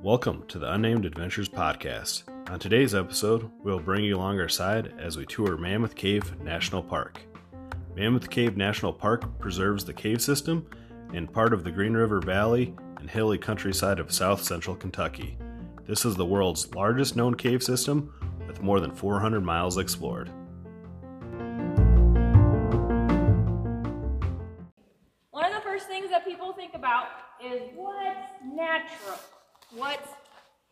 [0.00, 2.22] Welcome to the Unnamed Adventures Podcast.
[2.48, 6.84] On today's episode, we'll bring you along our side as we tour Mammoth Cave National
[6.84, 7.20] Park.
[7.96, 10.64] Mammoth Cave National Park preserves the cave system
[11.12, 15.36] and part of the Green River Valley and hilly countryside of south central Kentucky.
[15.84, 18.14] This is the world's largest known cave system
[18.46, 20.30] with more than 400 miles explored.
[26.88, 27.06] About
[27.44, 29.18] is what's natural?
[29.72, 30.08] What's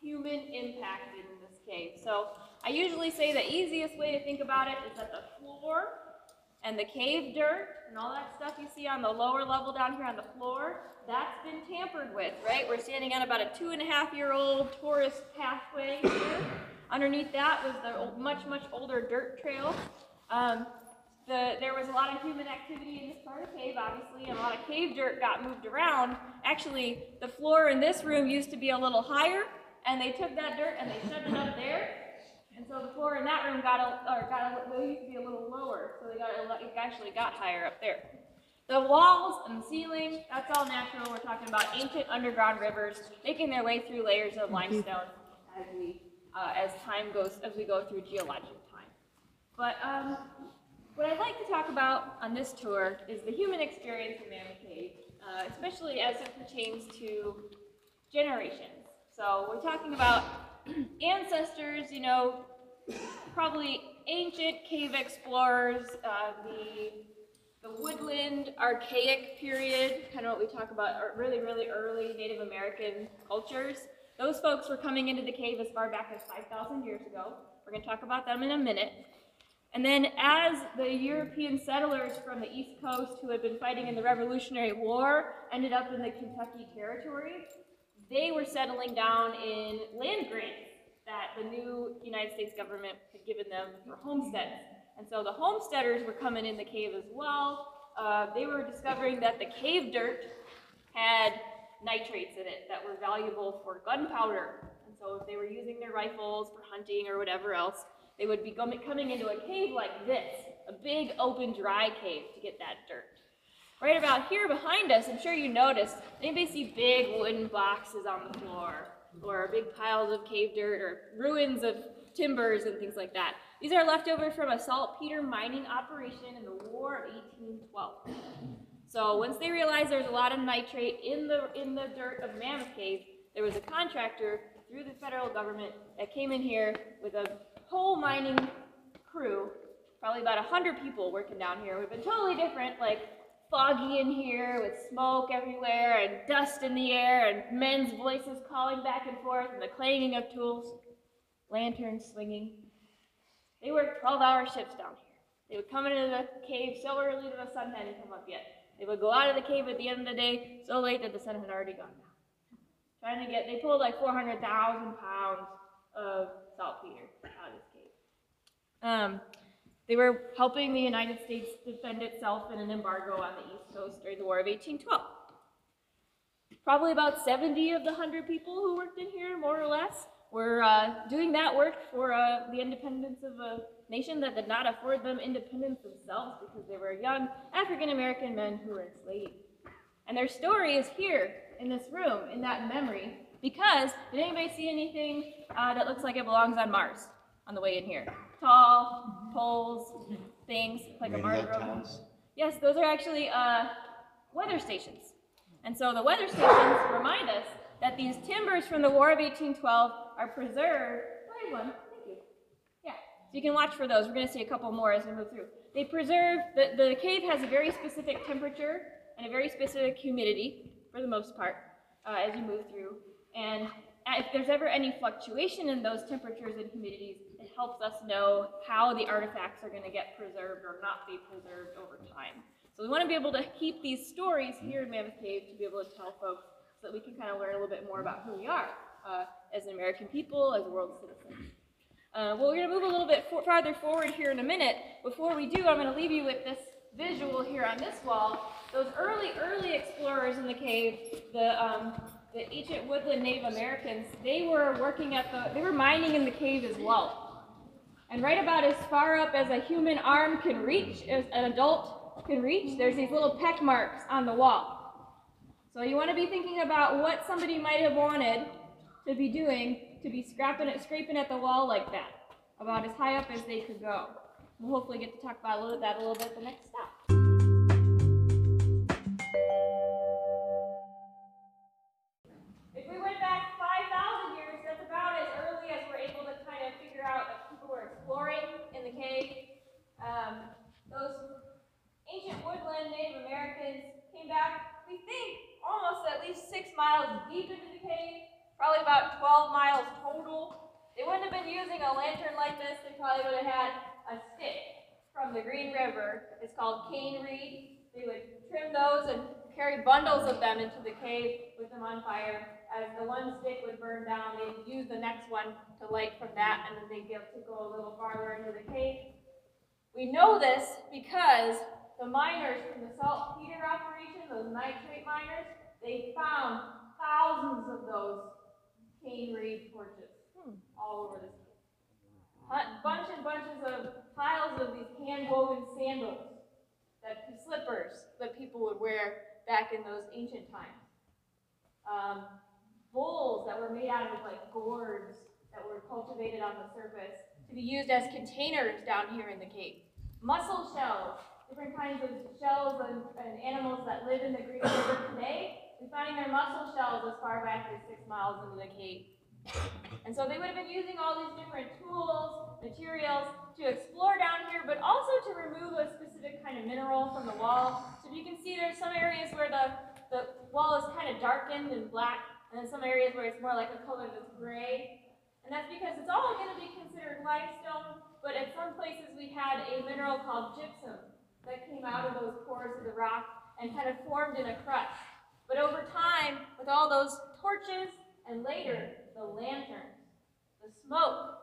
[0.01, 1.91] human impacted in this cave?
[2.03, 2.27] So
[2.65, 5.83] I usually say the easiest way to think about it is that the floor
[6.63, 9.95] and the cave dirt and all that stuff you see on the lower level down
[9.95, 12.67] here on the floor, that's been tampered with, right?
[12.67, 16.45] We're standing on about a two and a half year old tourist pathway here.
[16.89, 19.75] Underneath that was the much, much older dirt trail.
[20.29, 20.65] Um,
[21.27, 24.29] the, there was a lot of human activity in this part of the cave, obviously,
[24.29, 26.15] and a lot of cave dirt got moved around.
[26.45, 29.43] Actually, the floor in this room used to be a little higher,
[29.85, 31.89] and they took that dirt and they shoved it up there,
[32.55, 35.15] and so the floor in that room got a, or got a, used to be
[35.17, 37.97] a little lower, so they got a, it actually got higher up there.
[38.69, 41.09] The walls and the ceiling, that's all natural.
[41.09, 45.07] We're talking about ancient underground rivers making their way through layers of limestone
[45.57, 46.01] as we
[46.35, 48.89] uh, as time goes as we go through geologic time.
[49.57, 50.17] But um,
[50.97, 54.59] what I'd like to talk about on this tour is the human experience in Mammoth
[54.67, 57.35] Cave, uh, especially as it pertains to
[58.11, 58.87] generations.
[59.15, 60.23] So we're talking about
[61.03, 62.45] ancestors, you know,
[63.35, 66.91] probably ancient cave explorers, uh, the
[67.61, 73.07] the woodland archaic period, kind of what we talk about, really, really early Native American
[73.27, 73.77] cultures.
[74.17, 77.33] Those folks were coming into the cave as far back as 5,000 years ago.
[77.65, 78.93] We're going to talk about them in a minute.
[79.77, 83.93] And then as the European settlers from the East Coast who had been fighting in
[83.93, 87.45] the Revolutionary War ended up in the Kentucky Territory,
[88.09, 90.73] they were settling down in land grants
[91.05, 94.49] that the new United States government had given them for homesteads.
[94.97, 97.67] And so the homesteaders were coming in the cave as well.
[97.99, 100.25] Uh, they were discovering that the cave dirt
[100.93, 101.33] had
[101.85, 104.55] nitrates in it that were valuable for gunpowder.
[104.87, 107.85] And so if they were using their rifles for hunting or whatever else,
[108.19, 110.33] they would be coming into a cave like this,
[110.67, 113.03] a big open dry cave to get that dirt.
[113.81, 118.31] Right about here behind us, I'm sure you noticed, anybody see big wooden boxes on
[118.31, 118.87] the floor?
[119.23, 121.75] Or big piles of cave dirt or ruins of
[122.15, 123.35] timbers and things like that.
[123.61, 127.93] These are leftover from a saltpeter mining operation in the War of 1812.
[128.87, 132.21] So once they realized there was a lot of nitrate in the in the dirt
[132.23, 133.01] of Mammoth Cave,
[133.33, 134.39] there was a contractor
[134.69, 137.37] through the federal government that came in here with a
[137.69, 138.47] whole mining
[139.09, 139.49] crew,
[139.99, 141.79] probably about 100 people working down here.
[141.79, 142.99] We've been totally different, like
[143.49, 148.83] foggy in here with smoke everywhere and dust in the air and men's voices calling
[148.83, 150.79] back and forth and the clanging of tools,
[151.49, 152.53] lanterns swinging.
[153.61, 155.17] They worked 12 hour shifts down here.
[155.49, 158.43] They would come into the cave so early that the sun hadn't come up yet.
[158.79, 161.01] They would go out of the cave at the end of the day so late
[161.01, 162.59] that the sun had already gone down.
[162.99, 165.47] Trying to get, they pulled like 400,000 pounds
[165.95, 167.93] of saltpeter out of this cave.
[168.81, 169.21] Um,
[169.87, 174.03] they were helping the United States defend itself in an embargo on the East Coast
[174.03, 175.01] during the War of 1812.
[176.63, 180.61] Probably about 70 of the 100 people who worked in here, more or less, were
[180.61, 185.03] uh, doing that work for uh, the independence of a nation that did not afford
[185.03, 189.31] them independence themselves because they were young African American men who were enslaved.
[190.07, 194.69] And their story is here in this room, in that memory, because did anybody see
[194.69, 197.07] anything uh, that looks like it belongs on Mars
[197.47, 198.05] on the way in here?
[198.39, 201.83] Tall poles, things like a rover.
[202.35, 203.65] Yes, those are actually uh,
[204.33, 205.13] weather stations.
[205.63, 207.45] And so the weather stations remind us
[207.81, 211.03] that these timbers from the War of 1812 are preserved.
[211.27, 211.71] Where's one?
[211.71, 212.15] Thank you.
[212.85, 214.07] Yeah, so you can watch for those.
[214.07, 215.45] We're going to see a couple more as we move through.
[215.75, 218.81] They preserve, the, the cave has a very specific temperature
[219.17, 221.55] and a very specific humidity, for the most part,
[222.05, 222.95] uh, as you move through.
[223.35, 223.67] And
[224.15, 228.93] if there's ever any fluctuation in those temperatures and humidities, it helps us know how
[228.93, 232.43] the artifacts are going to get preserved or not be preserved over time.
[232.75, 235.57] So we want to be able to keep these stories here in Mammoth Cave to
[235.57, 236.43] be able to tell folks
[236.79, 238.69] so that we can kind of learn a little bit more about who we are
[239.07, 239.25] uh,
[239.55, 241.51] as an American people, as world citizens.
[242.13, 244.43] Uh, well, we're going to move a little bit for farther forward here in a
[244.43, 244.75] minute.
[245.03, 246.59] Before we do, I'm going to leave you with this
[246.97, 248.53] visual here on this wall.
[248.73, 250.99] Those early, early explorers in the cave,
[251.33, 251.93] the, um,
[252.37, 256.31] the ancient woodland Native Americans, they were working at the, they were mining in the
[256.31, 257.43] cave as well.
[258.11, 262.25] And right about as far up as a human arm can reach as an adult
[262.27, 265.25] can reach, there's these little peck marks on the wall.
[265.73, 268.45] So you want to be thinking about what somebody might have wanted
[269.07, 272.11] to be doing to be scrapping it, scraping at the wall like that,
[272.59, 274.09] about as high up as they could go.
[274.59, 277.26] We'll hopefully get to talk about that a little bit the next stop.
[290.07, 290.55] Um,
[290.87, 291.19] those
[292.07, 293.83] ancient woodland Native Americans
[294.15, 298.23] came back, we think, almost at least six miles deep into the cave,
[298.55, 300.71] probably about 12 miles total.
[300.95, 303.71] They wouldn't have been using a lantern like this, they probably would have had
[304.07, 304.79] a stick
[305.11, 306.39] from the Green River.
[306.39, 307.91] It's called cane reed.
[307.91, 309.27] They would trim those and
[309.59, 312.47] carry bundles of them into the cave with them on fire.
[312.71, 316.29] As the one stick would burn down, they'd use the next one to light from
[316.35, 319.16] that, and then they'd be able to go a little farther into the cave.
[319.95, 321.57] We know this because
[321.99, 325.47] the miners from the saltpeter operation, those nitrate miners,
[325.81, 326.61] they found
[326.99, 328.21] thousands of those
[329.03, 330.11] cane reed torches
[330.77, 331.29] all over the.
[332.47, 336.23] Hun- Bunch and bunches of piles of these hand-woven sandals,
[337.03, 340.83] that slippers that people would wear back in those ancient times.
[341.87, 342.23] Um,
[342.93, 345.15] bowls that were made out of like gourds
[345.53, 347.19] that were cultivated on the surface
[347.49, 349.83] to be used as containers down here in the cave.
[350.21, 352.09] Mussel shells, different kinds of
[352.39, 355.59] shells and, and animals that live in the Green River today.
[355.81, 359.05] We find their mussel shells as far back as six miles into the cave.
[360.05, 364.51] And so they would have been using all these different tools, materials to explore down
[364.51, 367.83] here, but also to remove a specific kind of mineral from the wall.
[368.03, 369.71] So you can see there's some areas where the,
[370.11, 370.21] the
[370.51, 372.19] wall is kind of darkened and black,
[372.51, 374.99] and then some areas where it's more like a color that's gray.
[375.47, 379.31] And that's because it's all going to be considered limestone, but at some places we
[379.31, 380.99] had a mineral called gypsum
[381.47, 383.23] that came out of those pores of the rock
[383.55, 384.91] and kind of formed in a crust.
[385.47, 387.87] But over time, with all those torches
[388.27, 390.03] and later the lanterns,
[390.59, 391.39] the smoke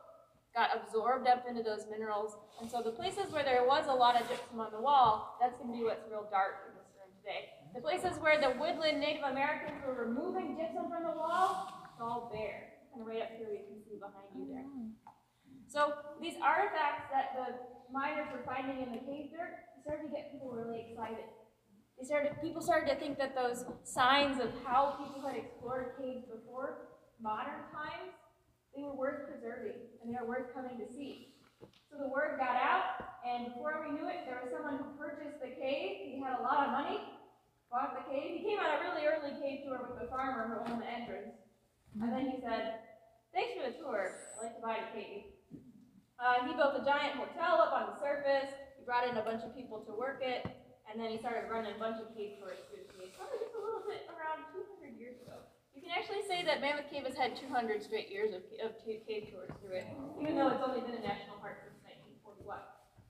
[0.53, 2.37] got absorbed up into those minerals.
[2.61, 5.57] And so the places where there was a lot of gypsum on the wall, that's
[5.57, 7.57] going to be what's real dark in this room today.
[7.73, 12.29] The places where the woodland Native Americans were removing gypsum from the wall, it's all
[12.29, 12.74] bare.
[12.95, 14.63] Of right up here, you can see behind you there.
[14.71, 14.87] Oh.
[15.67, 15.81] So
[16.23, 17.59] these artifacts that the
[17.91, 21.27] miners were finding in the cave dirt started to get people really excited.
[21.99, 26.27] They started, people started to think that those signs of how people had explored caves
[26.31, 28.15] before modern times,
[28.75, 31.35] they were worth preserving and they were worth coming to see.
[31.91, 35.39] So the word got out, and before we knew it, there was someone who purchased
[35.39, 36.11] the cave.
[36.11, 36.99] He had a lot of money,
[37.71, 38.43] bought the cave.
[38.43, 41.39] He came on a really early cave tour with the farmer who owned the entrance.
[42.01, 42.83] And then he said,
[43.31, 44.31] Thanks for the tour.
[44.39, 45.23] I'd like to buy the cave.
[46.19, 48.51] Uh, he built a giant hotel up on the surface.
[48.79, 50.47] He brought in a bunch of people to work it,
[50.87, 53.11] and then he started running a bunch of cave tours through the cave.
[53.19, 55.43] Probably just a little bit around 200 years ago.
[55.75, 59.35] You can actually say that Mammoth Cave has had 200 straight years of, of cave
[59.35, 59.87] tours through it,
[60.23, 61.83] even though it's only been a national park since
[62.23, 62.63] 1941,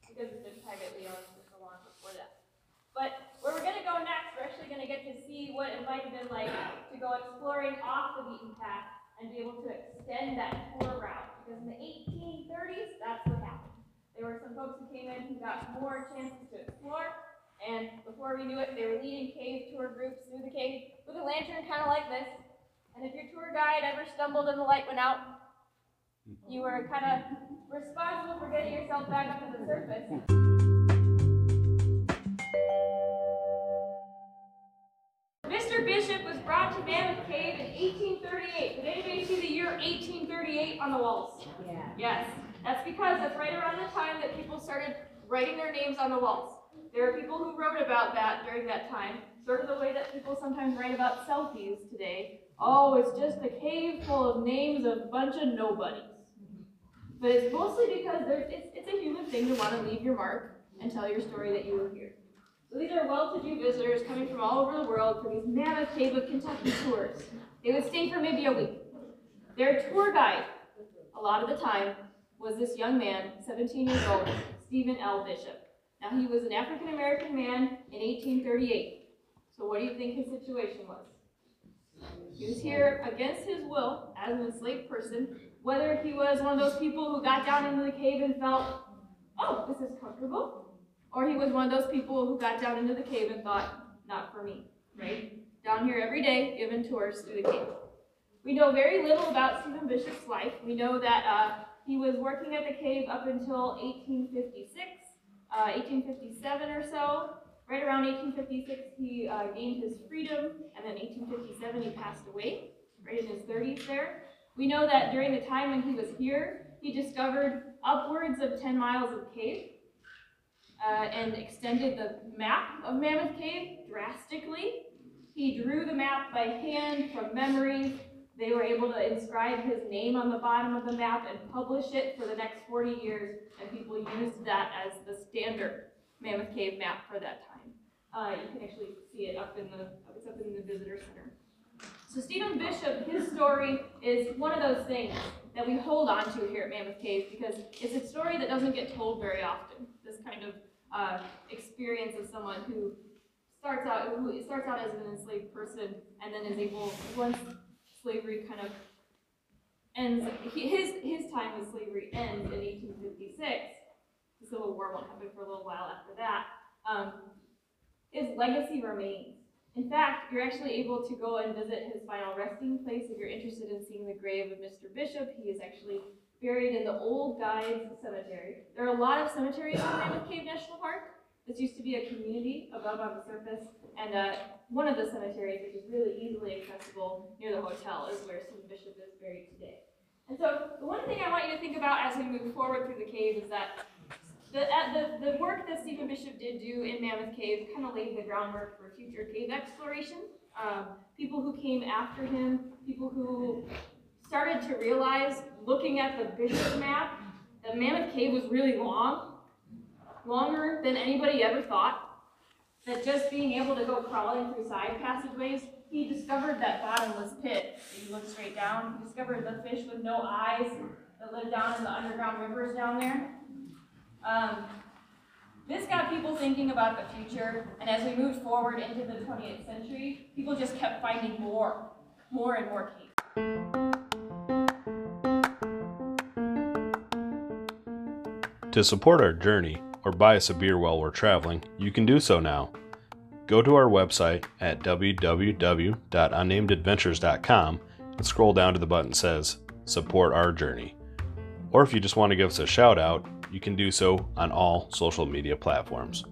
[0.08, 2.48] because it's been privately owned for so long before that.
[2.96, 3.12] But
[3.44, 5.84] where we're going to go next, we're actually going to get to see what it
[5.84, 6.48] might have been like
[7.04, 8.88] go exploring off the beaten path
[9.20, 11.28] and be able to extend that tour route.
[11.44, 13.76] Because in the 1830s, that's what happened.
[14.16, 17.12] There were some folks who came in who got more chances to explore,
[17.60, 21.16] and before we knew it, they were leading cave tour groups through the cave with
[21.16, 22.28] a lantern kind of like this.
[22.96, 25.18] And if your tour guide ever stumbled and the light went out,
[26.48, 27.20] you were kind of
[27.68, 30.08] responsible for getting yourself back up to the surface.
[35.54, 35.84] Mr.
[35.86, 38.74] Bishop was brought to Mammoth Cave in 1838.
[38.74, 41.46] Did anybody see the year 1838 on the walls?
[41.64, 41.78] Yeah.
[41.96, 42.26] Yes,
[42.64, 44.96] that's because that's right around the time that people started
[45.28, 46.58] writing their names on the walls.
[46.92, 50.12] There are people who wrote about that during that time, sort of the way that
[50.12, 52.40] people sometimes write about selfies today.
[52.58, 56.02] Oh, it's just a cave full of names of a bunch of nobodies.
[57.20, 60.16] But it's mostly because there's, it's, it's a human thing to want to leave your
[60.16, 62.13] mark and tell your story that you were here.
[62.74, 66.16] So these are well-to-do visitors coming from all over the world for these Mammoth Cave
[66.16, 67.22] of Kentucky tours.
[67.62, 68.80] They would stay for maybe a week.
[69.56, 70.42] Their tour guide,
[71.16, 71.94] a lot of the time,
[72.40, 74.28] was this young man, 17 years old,
[74.66, 75.24] Stephen L.
[75.24, 75.62] Bishop.
[76.02, 79.04] Now, he was an African American man in 1838.
[79.56, 81.06] So, what do you think his situation was?
[82.32, 86.58] He was here against his will as an enslaved person, whether he was one of
[86.58, 88.64] those people who got down into the cave and felt,
[89.38, 90.63] oh, this is comfortable,
[91.14, 93.86] or he was one of those people who got down into the cave and thought,
[94.08, 94.64] not for me,
[94.98, 95.38] right?
[95.64, 97.66] Down here every day, giving tours through the cave.
[98.44, 100.52] We know very little about Stephen Bishop's life.
[100.66, 104.84] We know that uh, he was working at the cave up until 1856,
[105.50, 107.30] uh, 1857 or so.
[107.70, 112.72] right around 1856, he uh, gained his freedom, and then 1857, he passed away,
[113.06, 114.24] right in his 30s there.
[114.56, 118.76] We know that during the time when he was here, he discovered upwards of 10
[118.76, 119.70] miles of cave
[120.86, 124.82] uh, and extended the map of Mammoth Cave drastically.
[125.34, 128.00] He drew the map by hand from memory.
[128.38, 131.92] They were able to inscribe his name on the bottom of the map and publish
[131.92, 135.90] it for the next 40 years, and people used that as the standard
[136.20, 137.72] Mammoth Cave map for that time.
[138.12, 141.32] Uh, you can actually see it up in the it's up in the visitor center.
[142.08, 145.14] So Stephen Bishop, his story is one of those things
[145.54, 148.74] that we hold on to here at Mammoth Cave because it's a story that doesn't
[148.74, 149.86] get told very often.
[150.04, 150.54] This kind of
[150.94, 151.18] uh,
[151.50, 152.92] experience of someone who
[153.58, 157.38] starts out who starts out as an enslaved person and then is able once
[158.02, 158.70] slavery kind of
[159.96, 163.74] ends his his time with slavery ends in 1856
[164.44, 166.46] the civil war won't happen for a little while after that.
[166.88, 167.12] Um,
[168.10, 169.33] his legacy remains
[169.76, 173.28] in fact you're actually able to go and visit his final resting place if you're
[173.28, 175.34] interested in seeing the grave of mr bishop.
[175.36, 176.00] He is actually
[176.42, 178.64] buried in the old guides cemetery.
[178.76, 181.14] There are a lot of cemeteries in mammoth cave national park.
[181.46, 183.68] This used to be a community above on the surface,
[184.00, 184.32] and uh,
[184.70, 188.64] one of the cemeteries, which is really easily accessible near the hotel, is where Stephen
[188.66, 189.80] Bishop is buried today.
[190.28, 192.86] And so, the one thing I want you to think about as we move forward
[192.86, 193.84] through the cave is that
[194.54, 197.94] the, uh, the, the work that Stephen Bishop did do in Mammoth Cave kind of
[197.94, 200.18] laid the groundwork for future cave exploration.
[200.62, 200.86] Um,
[201.18, 203.64] people who came after him, people who
[204.28, 207.20] started to realize, looking at the Bishop map,
[207.64, 209.32] that Mammoth Cave was really long,
[210.24, 212.00] longer than anybody ever thought.
[212.86, 217.80] That just being able to go crawling through side passageways, he discovered that bottomless pit.
[217.96, 220.70] If you look straight down, he discovered the fish with no eyes
[221.18, 223.30] that live down in the underground rivers down there.
[224.24, 224.64] Um,
[225.68, 229.66] this got people thinking about the future, and as we moved forward into the 20th
[229.66, 231.76] century, people just kept finding more,
[232.30, 233.10] more and more caves.
[238.72, 242.18] To support our journey, or buy us a beer while we're traveling, you can do
[242.18, 242.70] so now.
[243.46, 247.80] Go to our website at www.unnamedadventures.com
[248.16, 250.96] and scroll down to the button that says Support Our Journey.
[251.72, 254.28] Or if you just want to give us a shout out, you can do so
[254.36, 256.24] on all social media platforms.